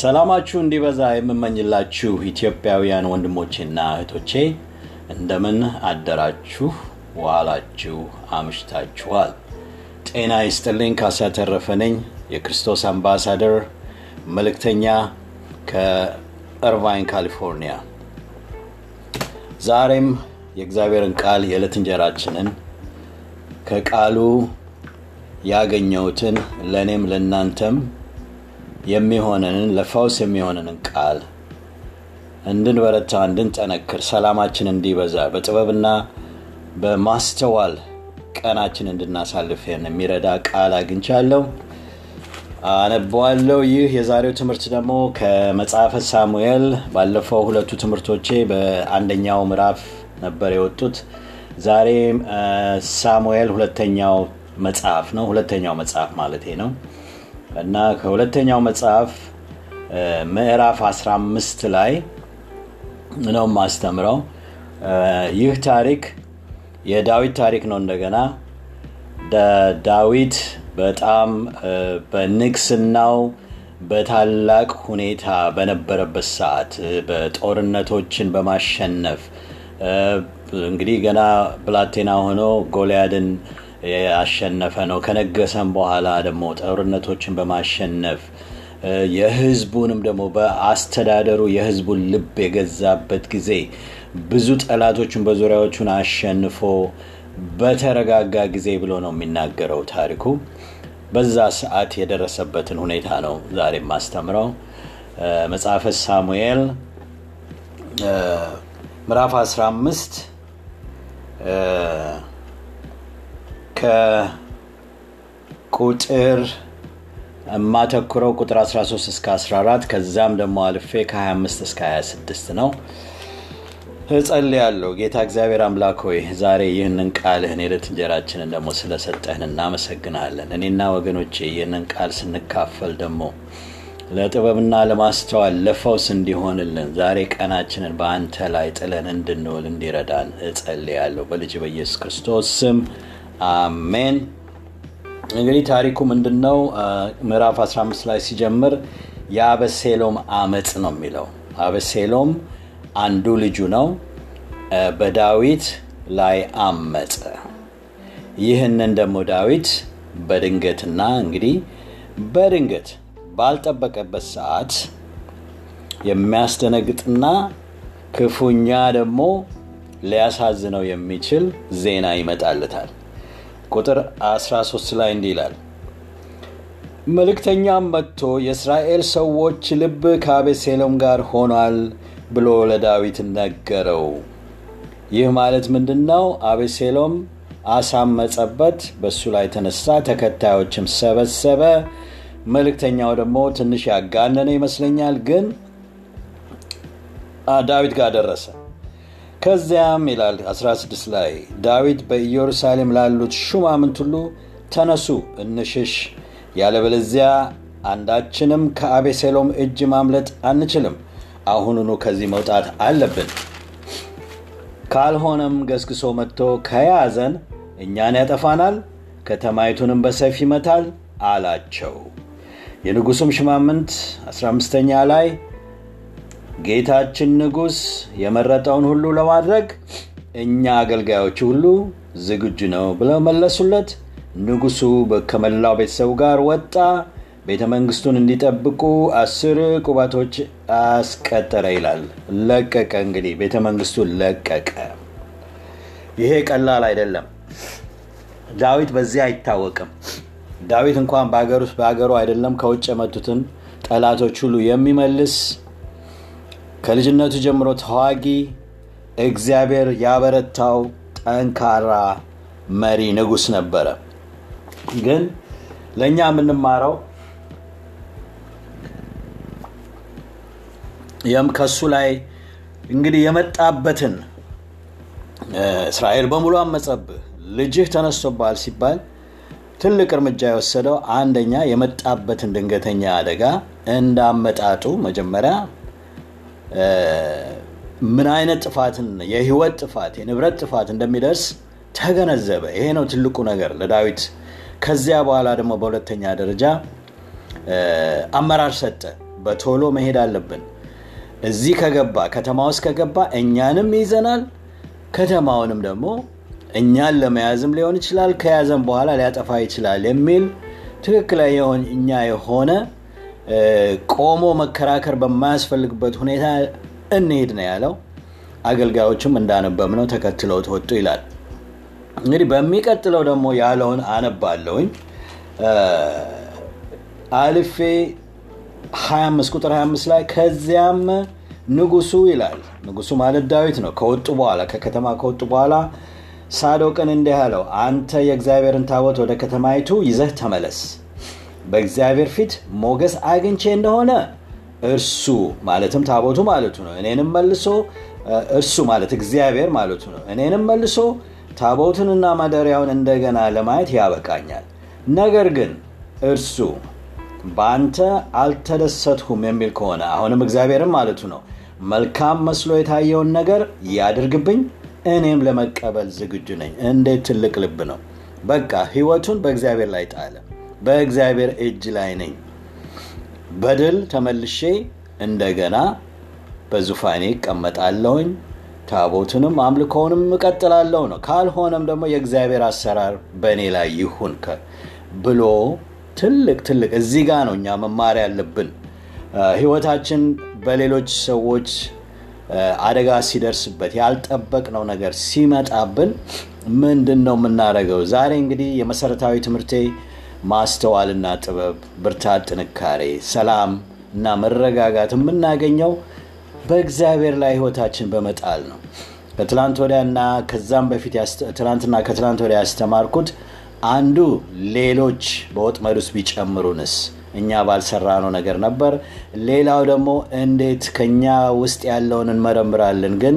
ሰላማችሁ 0.00 0.58
እንዲበዛ 0.60 1.00
የምመኝላችሁ 1.14 2.12
ኢትዮጵያውያን 2.28 3.08
ወንድሞቼና 3.10 3.78
እህቶቼ 3.94 4.30
እንደምን 5.14 5.58
አደራችሁ፣ 5.88 6.68
ዋላችሁ፣ 7.20 7.96
አምሽታችኋል። 8.36 9.32
ጤና 10.08 10.32
ይስጥልኝ። 10.46 10.94
ካሳ 11.00 11.18
የክርስቶስ 12.30 12.82
አምባሳደር 12.90 13.56
መልእክተኛ 14.30 14.84
ከእርቫይን 15.70 17.06
ካሊፎርኒያ። 17.12 17.74
ዛሬም 19.60 20.08
የእግዚአብሔርን 20.58 21.14
ቃል 21.22 21.44
የዕለት 21.50 21.76
እንጀራችንን 21.80 22.48
ከቃሉ 23.68 24.18
ያገኘሁትን 25.46 26.36
ለእኔም 26.72 27.04
ለእናንተም 27.10 27.76
የሚሆነንን 28.86 29.68
ለፈውስ 29.76 30.16
የሚሆነንን 30.22 30.78
ቃል 30.88 31.18
እንድንበረታ 32.50 33.12
እንድንጠነክር 33.28 34.00
ሰላማችን 34.08 34.70
እንዲበዛ 34.72 35.16
በጥበብና 35.32 35.86
በማስተዋል 36.82 37.74
ቀናችን 38.38 38.86
እንድናሳልፍ 38.92 39.62
የሚረዳ 39.72 40.28
ቃል 40.48 40.72
አግኝቻለሁ 40.78 41.42
አነበዋለሁ 42.72 43.58
ይህ 43.68 43.90
የዛሬው 43.96 44.32
ትምህርት 44.40 44.64
ደግሞ 44.74 44.92
ከመጽሐፈ 45.18 46.02
ሳሙኤል 46.10 46.64
ባለፈው 46.94 47.40
ሁለቱ 47.48 47.78
ትምህርቶቼ 47.82 48.28
በአንደኛው 48.50 49.40
ምዕራፍ 49.50 49.80
ነበር 50.22 50.50
የወጡት። 50.56 50.96
ዛሬ 51.58 51.88
ሳሙኤል 52.96 53.48
ሁለተኛው 53.54 54.16
መጽሐፍ 54.66 55.06
ነው። 55.18 55.24
ሁለተኛው 55.30 55.74
መጽሐፍ 55.80 56.10
ማለት 56.20 56.44
ነው 56.60 56.70
እና 57.58 57.76
ከሁለተኛው 58.00 58.60
መጽሐፍ 58.60 59.12
ምዕራፍ 60.32 60.78
15 60.88 61.64
ላይ 61.74 61.92
ነው 63.28 63.46
ማስተምረው 63.54 64.18
ይህ 65.38 65.54
ታሪክ 65.66 66.02
የዳዊት 66.86 67.32
ታሪክ 67.40 67.62
ነው 67.70 67.78
እንደገና። 67.82 68.16
ዳዊት 69.86 70.36
በጣም 70.76 71.30
በንግስናው 72.12 73.16
በታላቅ 73.90 74.70
ሁኔታ 74.86 75.26
በነበረበት 75.56 76.26
ሰዓት 76.36 76.72
በጦርነቶችን 77.08 78.30
በማሸነፍ 78.34 79.20
እንግዲህ 80.64 80.96
ገና 81.04 81.20
ብላቴና 81.66 82.12
ሆኖ 82.24 82.42
ጎልያድን 82.76 83.28
ያሸነፈ 83.88 84.74
ነው። 84.90 84.98
ከነገሰም 85.04 85.68
በኋላ 85.76 86.08
ደግሞ 86.26 86.42
ጦርነቶችን 86.60 87.36
በማሸነፍ 87.38 88.22
የህዝቡንም 89.14 90.00
ደግሞ 90.06 90.22
በአስተዳደሩ 90.36 91.40
የህዝቡን 91.54 92.00
ልብ 92.12 92.36
የገዛበት 92.44 93.24
ጊዜ 93.34 93.50
ብዙ 94.30 94.48
ጠላቶችን 94.64 95.24
በዙሪያዎቹን 95.26 95.90
አሸንፎ 95.96 96.58
በተረጋጋ 97.60 98.36
ጊዜ 98.54 98.68
ብሎ 98.82 98.92
ነው 99.04 99.12
የሚናገረው 99.14 99.82
ታሪኩ። 99.92 100.24
በዛ 101.14 101.36
ሰዓት 101.58 101.92
የደረሰበትን 102.00 102.78
ሁኔታ 102.82 103.08
ነው 103.24 103.34
ዛሬ 103.56 103.76
ማስተምረው 103.90 104.48
መጽሐፈ 105.52 105.84
ሳሙኤል 106.00 106.60
ምዕራፍ 109.08 109.32
15 109.40 110.20
ከቁጥር 115.72 116.40
የማተኩረው 117.50 118.32
ቁጥር 118.40 118.58
13 118.64 119.08
እስከ 119.12 119.26
14 119.36 119.86
ከዛም 119.92 120.32
ደግሞ 120.40 120.56
አልፌ 120.66 120.90
ከ25 121.12 121.62
እስከ 121.66 121.80
26 121.92 122.52
ነው። 122.60 122.68
እጸልያለሁ። 124.12 124.90
ጌታ 124.98 125.16
እግዚአብሔር 125.26 125.62
አምላክ 125.66 125.98
ሆይ 126.06 126.18
ዛሬ 126.40 126.62
ይህንን 126.70 127.08
ቃልህን 127.18 127.60
የዕለት 127.62 127.84
እንጀራችንን 127.90 128.52
ደግሞ 128.54 128.68
ስለሰጠህን 128.78 129.42
እናመሰግናለን። 129.48 130.48
እኔና 130.56 130.88
ወገኖቼ 130.96 131.34
ይህንን 131.50 131.84
ቃል 131.92 132.10
ስንካፈል 132.18 132.92
ደግሞ 133.02 133.20
ለጥበብና 134.12 134.74
ለማስተዋል 134.90 135.56
ለፈውስ 135.66 136.06
እንዲሆንልን 136.14 136.88
ዛሬ 136.96 137.18
ቀናችንን 137.34 137.92
በአንተ 138.00 138.48
ላይ 138.54 138.68
ጥለን 138.78 139.06
እንድንውል 139.12 139.66
እንዲረዳን 139.70 140.30
እጸልያለሁ። 140.48 141.24
በልጅ 141.30 141.52
በኢየሱስ 141.62 141.96
ክርስቶስ 142.02 142.48
ስም 142.58 142.78
አሜን። 143.48 144.16
እንግዲህ 145.34 145.62
ታሪኩ 145.68 145.98
ምንድን 146.04 146.36
ነው 146.40 146.58
ምዕራፍ 147.28 147.58
15 147.64 148.08
ላይ 148.08 148.18
ሲጀምር 148.26 148.72
የአበሴሎም 149.30 150.16
አመፅ 150.38 150.70
ነው 150.84 150.92
የሚለው። 150.94 151.26
አበሴሎም 151.58 152.30
አንዱ 153.04 153.26
ልጁ 153.42 153.58
ነው። 153.76 153.86
በዳዊት 154.98 155.64
ላይ 156.18 156.36
አመፀ። 156.64 157.22
ይህንን 158.44 158.92
ደግሞ 159.00 159.16
ዳዊት 159.30 159.68
በድንገትና 160.28 161.00
እንግዲህ 161.22 161.54
በድንገት 162.34 162.88
ባልጠበቀበት 163.38 164.24
ሰዓት 164.34 164.72
የሚያስደነግጥና 166.10 167.24
ክፉኛ 168.16 168.68
ደግሞ 168.96 169.20
ሊያሳዝነው 170.04 170.82
የሚችል 170.90 171.44
ዜና 171.82 172.06
ይመጣለታል 172.18 172.88
ቁጥር 173.72 173.98
13 174.28 174.94
ላይ 175.00 175.10
እንዲህ 175.14 175.30
ይላል። 175.32 175.54
መልእክተኛም 177.10 177.84
መጥቶ 177.92 178.30
የእስራኤል 178.44 179.02
ሰዎች 179.12 179.62
ልብ 179.80 180.02
ከአቤሴሎም 180.24 180.94
ጋር 181.02 181.20
ሆኗል 181.30 181.76
ብሎ 182.32 182.48
ለዳዊት 182.70 183.18
ነገረው። 183.32 184.04
ይህ 185.12 185.28
ማለት 185.38 185.66
ምንድን 185.74 186.02
ነው 186.10 186.24
አቤሴሎም 186.50 187.14
አሳመፀበት 187.70 188.80
በሱ 189.00 189.30
ላይ 189.34 189.46
ተነሳ 189.54 189.96
ተከታዮችም 190.06 190.86
ሰበሰበ። 190.96 191.62
መልእክተኛው 192.52 193.10
ደግሞ 193.18 193.38
ትንሽ 193.58 193.82
ያጋነነ 193.90 194.48
ይመስለኛል 194.56 195.16
ግን 195.28 195.46
ዳዊት 197.68 197.92
ጋር 197.98 198.10
ደረሰ 198.16 198.44
ከዚያም 199.42 200.02
ይላል 200.10 200.38
16 200.50 201.04
ላይ 201.12 201.30
ዳዊት 201.66 202.00
በኢየሩሳሌም 202.08 202.90
ላሉት 202.96 203.34
ሹማምንት 203.44 203.98
ሁሉ 204.02 204.14
ተነሱ 204.74 205.06
እንሽሽ 205.44 205.92
ያለበለዚያ 206.60 207.28
አንዳችንም 207.90 208.62
ከአቤሴሎም 208.78 209.48
እጅ 209.62 209.78
ማምለጥ 209.92 210.28
አንችልም። 210.50 210.96
አሁኑኑ 211.52 211.90
ከዚህ 212.02 212.28
መውጣት 212.34 212.66
አለብን። 212.86 213.30
ካልሆነም 214.94 215.56
ገስግሶ 215.70 216.12
መጥቶ 216.18 216.38
ከያዘን 216.68 217.34
እኛን 217.84 218.18
ያጠፋናል 218.20 218.76
ከተማይቱንም 219.28 220.02
በሰይፍ 220.06 220.38
ይመታል 220.44 220.84
አላቸው። 221.30 221.94
የንጉሱም 222.86 223.30
ሽማምንት 223.36 223.90
15ኛ 224.32 225.00
ላይ 225.12 225.26
ጌታችን 226.64 227.30
ንጉሥ 227.40 227.76
የመረጠውን 228.22 228.84
ሁሉ 228.88 229.04
ለማድረግ 229.18 229.66
እኛ 230.42 230.64
አገልጋዮች 230.80 231.38
ሁሉ 231.46 231.64
ዝግጁ 232.26 232.68
ነው 232.74 232.86
ብለው 232.98 233.18
መለሱለት። 233.26 233.90
ንጉሱ 234.42 234.80
ከመላው 235.30 235.74
ቤተሰቡ 235.80 236.10
ጋር 236.20 236.38
ወጣ። 236.48 236.74
ቤተ 237.46 237.62
መንግስቱን 237.72 238.16
እንዲጠብቁ 238.20 238.80
አስር 239.20 239.58
ቁባቶች 239.86 240.34
አስቀጠረ 240.78 241.66
ይላል። 241.76 242.02
ለቀቀ 242.48 242.92
እንግዲህ 243.06 243.32
ቤተ 243.40 243.54
መንግስቱን 243.66 244.10
ለቀቀ። 244.20 244.68
ይሄ 246.20 246.32
ቀላል 246.48 246.84
አይደለም። 246.88 247.26
ዳዊት 248.60 248.92
በዚህ 248.96 249.22
አይታወቅም። 249.26 249.90
ዳዊት 250.70 250.96
እንኳን 251.02 251.26
በሀገር 251.32 251.60
ውስጥ 251.66 251.76
በሀገሩ 251.80 252.12
አይደለም 252.20 252.54
ከውጭ 252.62 252.84
የመጡትን 252.90 253.40
ጠላቶች 253.86 254.36
ሁሉ 254.44 254.56
የሚመልስ 254.66 255.34
ከልጅነቱ 256.84 257.34
ጀምሮ 257.44 257.68
ተዋጊ 257.82 258.24
እግዚአብሔር 259.24 259.88
ያበረታው 260.02 260.78
ጠንካራ 261.18 261.90
መሪ 262.82 263.00
ንጉስ 263.18 263.44
ነበረ። 263.54 263.86
ግን 265.04 265.22
ለእኛ 266.00 266.18
የምንማረው 266.28 266.94
የም 271.30 271.48
ከሱ 271.56 271.78
ላይ 271.94 272.08
እንግዲህ 272.92 273.20
የመጣበትን 273.24 274.14
እስራኤል 275.90 276.26
በሙሉ 276.32 276.54
አመፀብህ 276.62 277.20
ልጅህ 277.58 277.86
ተነስቶባል 277.94 278.56
ሲባል 278.62 278.98
ትልቅ 279.82 280.08
እርምጃ 280.16 280.40
የወሰደው 280.50 280.96
አንደኛ 281.16 281.52
የመጣበትን 281.70 282.50
ድንገተኛ 282.56 283.02
አደጋ 283.18 283.42
እንዳመጣጡ 283.94 284.84
መጀመሪያ 285.06 285.52
ምን 288.10 288.28
አይነት 288.34 288.60
ጥፋትን 288.66 289.08
የህይወት 289.32 289.74
ጥፋት 289.82 290.14
የንብረት 290.20 290.54
ጥፋት 290.62 290.88
እንደሚደርስ 290.94 291.42
ተገነዘበ 291.94 292.64
ይሄ 292.76 292.86
ነው 292.98 293.04
ትልቁ 293.12 293.36
ነገር 293.50 293.70
ለዳዊት 293.80 294.20
ከዚያ 294.84 295.16
በኋላ 295.26 295.48
ደግሞ 295.58 295.72
በሁለተኛ 295.80 296.22
ደረጃ 296.40 296.64
አመራር 298.38 298.72
ሰጠ 298.80 299.02
በቶሎ 299.44 299.82
መሄድ 299.96 300.16
አለብን። 300.22 300.62
እዚህ 301.48 301.74
ከገባ 301.80 302.16
ከተማ 302.34 302.60
ውስጥ 302.70 302.80
ከገባ 302.86 303.26
እኛንም 303.40 303.90
ይይዘናል። 303.96 304.42
ከተማውንም 305.16 305.80
ደግሞ 305.86 306.06
እኛን 306.80 307.14
ለመያዝም 307.22 307.72
ሊሆን 307.78 307.96
ይችላል፣ 308.00 308.32
ከያዘም 308.42 308.82
በኋላ 308.88 309.10
ሊያጠፋ 309.20 309.58
ይችላል 309.64 310.02
የሚል 310.10 310.44
ትክክለኛ 311.04 311.54
የሆነ 312.30 312.70
ቆሞ 314.14 314.42
መከራከር 314.60 315.14
በማያስፈልግበት 315.22 316.14
ሁኔታ 316.20 316.44
እንሄድ 317.16 317.50
ነው 317.56 317.64
ያለው። 317.68 317.92
አገልጋዮችም 318.64 319.34
እንዳነበብነው 319.40 320.06
ተከትለው 320.12 320.58
ተወጡ 320.66 320.90
ይላል። 320.98 321.20
እንግዲህ 322.20 322.46
በሚቀጥለው 322.50 323.22
ደግሞ 323.28 323.46
ያለውን 323.60 324.00
አነባለሁኝ 324.14 324.88
አልፌ 327.40 327.76
25 329.00 329.52
ቁጥር 329.56 329.72
25 329.76 330.08
ላይ 330.12 330.22
ከዚያም 330.32 331.00
ንጉሱ 331.76 332.12
ይላል። 332.30 332.56
ንጉሱ 332.86 333.10
ማለት 333.20 333.44
ዳዊት 333.52 333.76
ነው። 333.84 333.92
ከወጡ 333.98 334.26
በኋላ 334.38 334.60
ከከተማ 334.72 335.06
ከወጡ 335.20 335.42
በኋላ 335.52 335.74
ሳዶቅን 336.52 337.10
እንዲህ 337.14 337.36
አለው፣ 337.42 337.62
አንተ 337.82 338.10
የእግዚአብሔርን 338.28 338.86
ታቦት 338.90 339.18
ወደ 339.22 339.32
ከተማይቱ 339.42 339.98
ይዘህ 340.08 340.30
ተመለስ። 340.40 340.78
በእግዚአብሔር 341.70 342.28
ፊት 342.34 342.52
ሞገስ 342.82 343.14
አግኝቼ 343.30 343.62
እንደሆነ 343.76 344.12
እርሱ 344.90 345.24
ማለትም 345.62 346.02
ታቦቱ 346.08 346.38
ማለቱ 346.48 346.76
ነው። 346.86 346.92
እኔንም 347.00 347.28
መልሶ 347.36 347.64
እርሱ 348.58 348.76
ማለት 348.90 349.10
እግዚአብሔር 349.18 349.68
ማለቱ 349.76 350.02
ነው። 350.14 350.22
እኔንም 350.32 350.62
መልሶ 350.70 350.96
ታቦቱንና 351.60 352.26
ማደሪያውን 352.40 352.90
እንደገና 352.96 353.38
ለማየት 353.56 353.90
ያበቃኛል። 353.96 354.64
ነገር 355.18 355.48
ግን 355.56 355.72
እርሱ 356.24 356.56
በአንተ 357.56 357.98
አልተደሰትሁም 358.40 359.42
የሚል 359.48 359.70
ከሆነ 359.78 360.02
አሁንም 360.14 360.44
እግዚአብሔርም 360.46 360.92
ማለቱ 360.96 361.20
ነው 361.32 361.40
መልካም 361.90 362.38
መስሎ 362.46 362.70
የታየውን 362.78 363.28
ነገር 363.36 363.62
ያድርግብኝ፣ 363.92 364.60
እኔም 365.12 365.42
ለመቀበል 365.46 366.08
ዝግጁ 366.16 366.48
ነኝ። 366.62 366.72
እንዴት 366.88 367.22
ትልቅ 367.28 367.54
ልብ 367.64 367.78
ነው! 367.90 367.98
በቃ 368.44 368.72
ህይወቱን 368.92 369.38
በእግዚአብሔር 369.44 369.90
ላይ 369.94 370.04
ጣለ። 370.12 370.34
በእግዚአብሔር 370.80 371.50
እጅ 371.64 371.84
ላይ 371.96 372.10
ነኝ። 372.20 372.32
በድል 373.62 373.96
ተመልሼ 374.12 374.58
እንደገና 375.20 375.76
በዙፋኔ 376.70 377.24
እቀመጣለሁኝ፣ 377.34 378.28
ታቦቱንም 378.90 379.56
አምልኮውንም 379.64 380.22
እቀጥላለሁ 380.36 381.02
ነው። 381.10 381.18
ካልሆነም 381.26 381.84
ደግሞ 381.90 382.04
የእግዚአብሔር 382.12 382.62
አሰራር 382.68 383.14
በእኔ 383.42 383.62
ላይ 383.76 383.88
ይሁን 383.98 384.34
ብሎ 385.22 385.42
ትልቅ 386.20 386.58
ትልቅ 386.68 386.90
እዚህ 387.00 387.22
ጋር 387.28 387.42
ነው 387.48 387.54
እኛ 387.58 387.76
መማር 387.82 388.16
ያለብን። 388.22 388.68
ህይወታችን 389.58 390.22
በሌሎች 390.64 391.10
ሰዎች 391.26 391.68
አደጋ 392.86 393.10
ሲደርስበት 393.28 393.92
ያልጠበቅነው 393.98 394.82
ነገር 394.90 395.12
ሲመጣብን 395.24 396.10
ምንድን 396.80 397.20
ነው 397.26 397.36
የምናደርገው? 397.38 398.00
ዛሬ 398.12 398.30
እንግዲህ 398.42 398.70
የመሰረታዊ 398.80 399.34
ትምህርቴ 399.46 399.72
ማስተዋልና 400.50 401.26
ጥበብ፣ 401.44 401.74
ብርታት፣ 402.02 402.42
ጥንካሬ፣ 402.50 403.02
ሰላም 403.30 403.72
እና 404.14 404.34
መረጋጋት 404.42 405.12
የምናገኘው 405.16 405.92
በእግዚአብሔር 406.68 407.34
ላይ 407.42 407.52
ህይወታችን 407.56 408.10
በመጣል 408.12 408.60
ነው። 408.70 408.78
ከትላንት 409.36 409.76
ወዲያና 409.82 410.18
ከዛም 410.50 410.86
በፊት 410.90 411.14
ትላንትና 411.58 411.96
ከትላንት 412.06 412.40
ወዲያ 412.44 412.58
ያስተማርኩት 412.62 413.28
አንዱ 413.90 414.18
ሌሎች 414.76 415.22
በወጥመድ 415.54 415.96
ውስጥ 416.00 416.10
ቢጨምሩንስ 416.16 416.94
እኛ 417.34 417.60
ባልሰራነው 417.66 418.30
ነገር 418.36 418.56
ነበር። 418.64 418.92
ሌላው 419.48 419.80
ደግሞ 419.90 420.08
እንዴት 420.40 420.84
ከኛ 420.96 421.24
ውስጥ 421.60 421.80
ያለውን 421.90 422.30
እንመረምራለን፣ 422.34 423.14
ግን 423.22 423.36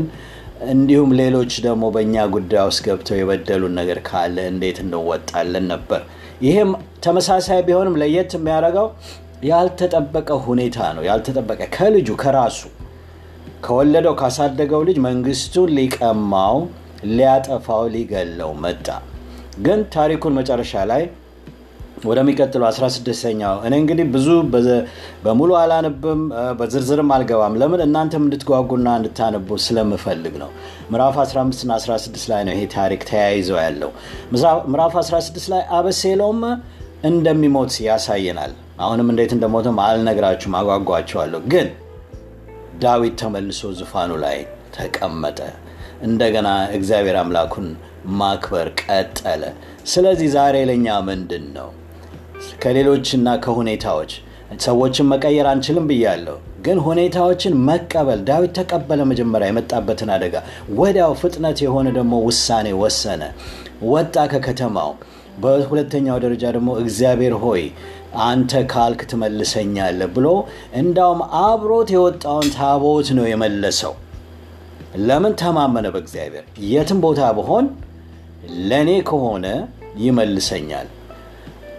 እንዲሁም 0.70 1.12
ሌሎች 1.20 1.54
ደግሞ 1.66 1.84
በእኛ 1.96 2.26
ጉዳይ 2.36 2.64
ውስጥ 2.70 2.82
ገብተው 2.88 3.18
የበደሉን 3.20 3.74
ነገር 3.80 4.00
ካለ 4.10 4.38
እንዴት 4.52 4.78
እንወጣለን 4.84 5.66
ነበር። 5.74 6.02
ይህም 6.44 6.72
ተመሳሳይ 7.04 7.60
ቢሆንም 7.68 7.98
ለየት 8.02 8.32
የሚያደርገው 8.38 8.88
ያልተጠበቀ 9.50 10.30
ሁኔታ 10.46 10.78
ነው። 10.96 11.04
ያልተጠበቀ 11.08 11.62
ከልጁ 11.76 12.10
ከራሱ 12.22 12.60
ከወለደው 13.66 14.16
ካሳደገው 14.22 14.82
ልጅ 14.88 14.98
መንግስቱን 15.06 15.70
ሊቀማው፣ 15.78 16.58
ሊያጠፋው፣ 17.12 17.84
ሊገለው 17.96 18.52
መጣ። 18.64 18.88
ግን 19.66 19.80
ታሪኩን 19.96 20.36
መጨረሻ 20.40 20.84
ላይ 20.92 21.04
ወደሚቀጥለው 22.04 22.66
16ኛው 22.70 23.56
እኔ 23.66 23.74
እንግዲህ 23.82 24.06
ብዙ 24.14 24.28
በሙሉ 25.24 25.52
አላነብም፣ 25.60 26.22
በዝርዝርም 26.60 27.12
አልገባም። 27.16 27.54
ለምን 27.62 27.82
እናንተም 27.86 28.24
እንድትጓጉና 28.28 28.88
እንድታነቡ 29.00 29.58
ስለምፈልግ 29.66 30.36
ነው። 30.44 30.50
ምዕራፍ 30.92 31.18
15 31.24 31.64
እና 31.66 31.74
16 31.82 32.26
ላይ 32.32 32.42
ነው 32.48 32.54
ይሄ 32.56 32.64
ታሪክ 32.76 33.04
ተያይዘው 33.10 33.60
ያለው። 33.64 33.92
ምዕራፍ 34.72 34.96
16 35.04 35.48
ላይ 35.54 35.64
አበሴሎም 35.78 36.42
እንደሚሞት 37.10 37.74
ያሳየናል። 37.88 38.54
አሁንም 38.80 39.10
እንዴት 39.14 39.32
እንደሞተም 39.36 39.80
አልነግራችሁም፣ 39.86 40.56
አጓጓቸዋለሁ። 40.60 41.42
ግን 41.54 41.68
ዳዊት 42.84 43.16
ተመልሶ 43.22 43.72
ዙፋኑ 43.80 44.12
ላይ 44.24 44.38
ተቀመጠ። 44.78 45.40
እንደገና 46.04 46.48
እግዚአብሔር 46.78 47.18
አምላኩን 47.20 47.68
ማክበር 48.20 48.68
ቀጠለ። 48.82 49.44
ስለዚህ 49.92 50.28
ዛሬ 50.36 50.56
ለእኛ 50.70 50.88
ምንድን 51.08 51.46
ነው 51.58 51.70
ከሌሎችና 52.64 53.28
ከሁኔታዎች 53.44 54.12
ሰዎችን 54.64 55.08
መቀየር 55.12 55.48
አንችልም 55.52 55.86
ብያለሁ፣ 55.90 56.36
ግን 56.66 56.78
ሁኔታዎችን 56.86 57.54
መቀበል 57.68 58.20
ዳዊት 58.28 58.52
ተቀበለ። 58.58 59.02
መጀመሪያ 59.12 59.48
የመጣበትን 59.50 60.10
አደጋ 60.16 60.36
ወዲያው 60.78 61.14
ፍጥነት 61.22 61.58
የሆነ 61.66 61.88
ደግሞ 61.98 62.14
ውሳኔ 62.28 62.68
ወሰነ፣ 62.82 63.22
ወጣ 63.90 64.16
ከከተማው። 64.34 64.92
በሁለተኛው 65.38 66.18
ደረጃ 66.24 66.44
ደግሞ 66.56 66.72
እግዚአብሔር 66.82 67.36
ሆይ 67.44 67.64
አንተ 68.24 68.62
ካልክ 68.74 69.02
ትመልሰኛለህ 69.12 70.10
ብሎ 70.16 70.28
እንዳውም 70.80 71.22
አብሮት 71.42 71.90
የወጣውን 71.96 72.50
ታቦት 72.58 73.08
ነው 73.18 73.26
የመለሰው። 73.30 73.94
ለምን 75.04 75.34
ተማመነ 75.42 75.88
በእግዚአብሔር። 75.94 76.44
የትም 76.70 77.00
ቦታ 77.06 77.32
ብሆን 77.38 77.68
ለእኔ 78.70 78.92
ከሆነ 79.10 79.46
ይመልሰኛል፣ 80.04 80.88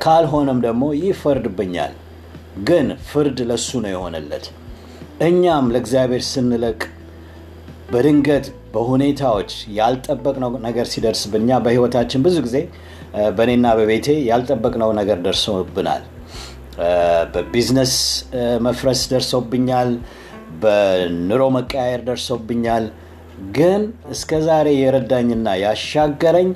ካልሆነም 0.02 0.58
ደግሞ 0.64 0.84
ይፈርድብኛል። 1.00 1.92
ግን 2.68 2.86
ፍርድ 3.08 3.38
ለሱ 3.48 3.68
ነው 3.84 3.90
የሆነለት። 3.92 4.44
እኛም 5.26 5.66
ለእግዚአብሔር 5.74 6.22
ስንለቅ 6.30 6.80
በድንገት 7.92 8.44
በሁኔታዎች 8.72 9.50
ያልጠበቅነው 9.78 10.50
ነገር 10.66 10.86
ሲደርስብን 10.92 11.46
በህይወታችን 11.64 12.22
ብዙ 12.26 12.36
ጊዜ 12.46 12.56
በእኔና 13.36 13.66
በቤቴ 13.78 14.08
ያልጠበቅነው 14.28 14.90
ነገር 15.00 15.18
ደርሶብናል። 15.26 16.02
በቢዝነስ 17.34 17.94
መፍረስ 18.66 19.02
ደርሶብኛል። 19.12 19.90
በኑሮ 20.62 21.42
መቀያየር 21.56 22.02
ደርሶብኛል። 22.08 22.84
ግን 23.54 23.82
እስከ 24.10 24.40
ዛሬ 24.46 24.68
የረዳኝና 24.76 25.48
ያሻገረኝ 25.62 26.48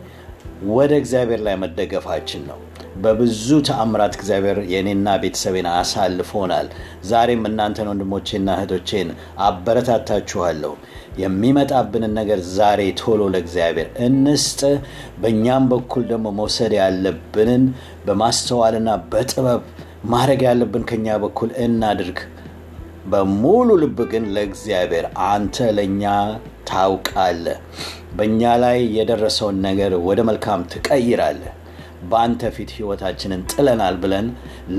ወደ 0.72 0.92
እግዚአብሔር 1.00 1.40
ላይ 1.46 1.56
መደገፋችን 1.62 2.42
ነው። 2.50 2.58
በብዙ 3.02 3.48
ተአምራት 3.66 4.14
እግዚአብሔር 4.18 4.58
የእኔና 4.70 5.08
ቤተሰቤን 5.22 5.68
አሳልፎናል። 5.72 6.68
ዛሬም 7.10 7.42
እናንተን 7.48 7.90
ወንድሞቼና 7.90 8.48
እህቶቼን 8.56 9.10
አበረታታችኋለሁ። 9.48 10.72
የሚመጣብንን 11.22 12.12
ነገር 12.18 12.40
ዛሬ 12.56 12.80
ቶሎ 13.00 13.20
ለእግዚአብሔር 13.34 13.88
እንስጥ። 14.06 14.60
በእኛም 15.22 15.64
በኩል 15.72 16.04
ደግሞ 16.10 16.26
መውሰድ 16.38 16.74
ያለብንን 16.80 17.64
በማስተዋልና 18.06 18.90
በጥበብ 19.12 19.62
ማድረግ 20.10 20.42
ያለብን 20.48 20.84
ከኛ 20.90 21.16
በኩል 21.22 21.52
እናድርግ። 21.64 22.18
በሙሉ 23.10 23.68
ልብ 23.82 23.98
ግን 24.10 24.24
ለእግዚአብሔር 24.34 25.04
አንተ 25.28 25.66
ለእኛ 25.76 26.04
ታውቃለህ፣ 26.70 27.58
በእኛ 28.16 28.42
ላይ 28.62 28.78
የደረሰውን 28.96 29.56
ነገር 29.66 29.92
ወደ 30.06 30.20
መልካም 30.28 30.60
ትቀይራለህ፣ 30.72 31.52
በአንተ 32.10 32.50
ፊት 32.56 32.70
ህይወታችንን 32.76 33.42
ጥለናል 33.52 33.96
ብለን 34.02 34.26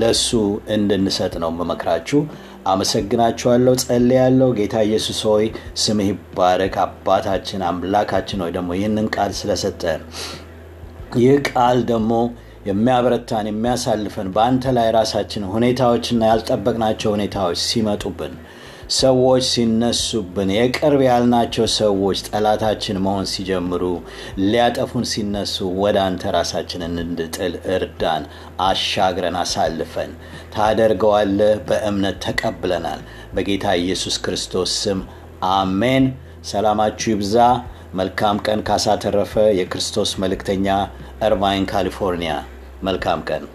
ለሱ 0.02 0.30
እንድንሰጥ 0.76 1.34
ነው 1.44 1.52
መመክራችሁ። 1.58 2.20
አመሰግናችኋለሁ፣ 2.74 3.74
ጸልያለሁ። 3.84 4.50
ጌታ 4.58 4.76
ኢየሱስ 4.88 5.20
ሆይ 5.30 5.46
ስምህ 5.84 6.10
ይባረክ። 6.12 6.76
አባታችን 6.86 7.64
አምላካችን 7.70 8.44
ሆይ 8.44 8.54
ደግሞ 8.58 8.70
ይህንን 8.80 9.10
ቃል 9.16 9.34
ስለሰጠን 9.40 10.02
ይህ 11.18 11.36
ቃል 11.50 11.78
ደግሞ 11.90 12.14
የሚያበረታን 12.70 13.48
የሚያሳልፈን 13.50 14.28
በአንተ 14.34 14.74
ላይ 14.78 14.88
ራሳችን 14.96 15.44
ሁኔታዎችና 15.54 16.22
ያልጠበቅናቸው 16.32 17.10
ሁኔታዎች 17.16 17.60
ሲመጡብን 17.68 18.34
ሰዎች 18.90 19.44
ሲነሱብን 19.50 20.50
የቅርብ 20.56 21.02
ያልናቸው 21.06 21.66
ሰዎች 21.76 22.20
ጠላታችን 22.28 23.02
መሆን 23.04 23.28
ሲጀምሩ 23.34 23.84
ሊያጠፉን 24.44 25.06
ሲነሱ 25.12 25.68
ወደ 25.82 25.98
አንተ 26.06 26.32
ራሳችንን 26.36 26.96
እንድጥል 27.04 27.56
እርዳን። 27.76 28.24
አሻግረን 28.68 29.38
አሳልፈን 29.42 30.14
ታደርገዋለህ። 30.56 31.54
በእምነት 31.68 32.18
ተቀብለናል። 32.26 33.04
በጌታ 33.36 33.76
ኢየሱስ 33.84 34.18
ክርስቶስ 34.26 34.74
ስም 34.82 35.02
አሜን። 35.52 36.08
ሰላማችሁ 36.46 37.10
ይብዛ። 37.14 37.38
መልካም 37.94 38.38
ቀን። 38.46 38.60
ካሳ 38.68 38.98
ተረፈ፣ 39.04 39.36
የክርስቶስ 39.60 40.12
መልእክተኛ፣ 40.24 40.68
እርቫይን 41.22 41.66
ካሊፎርኒያ። 41.72 42.34
መልካም 42.84 43.22
ቀን 43.30 43.46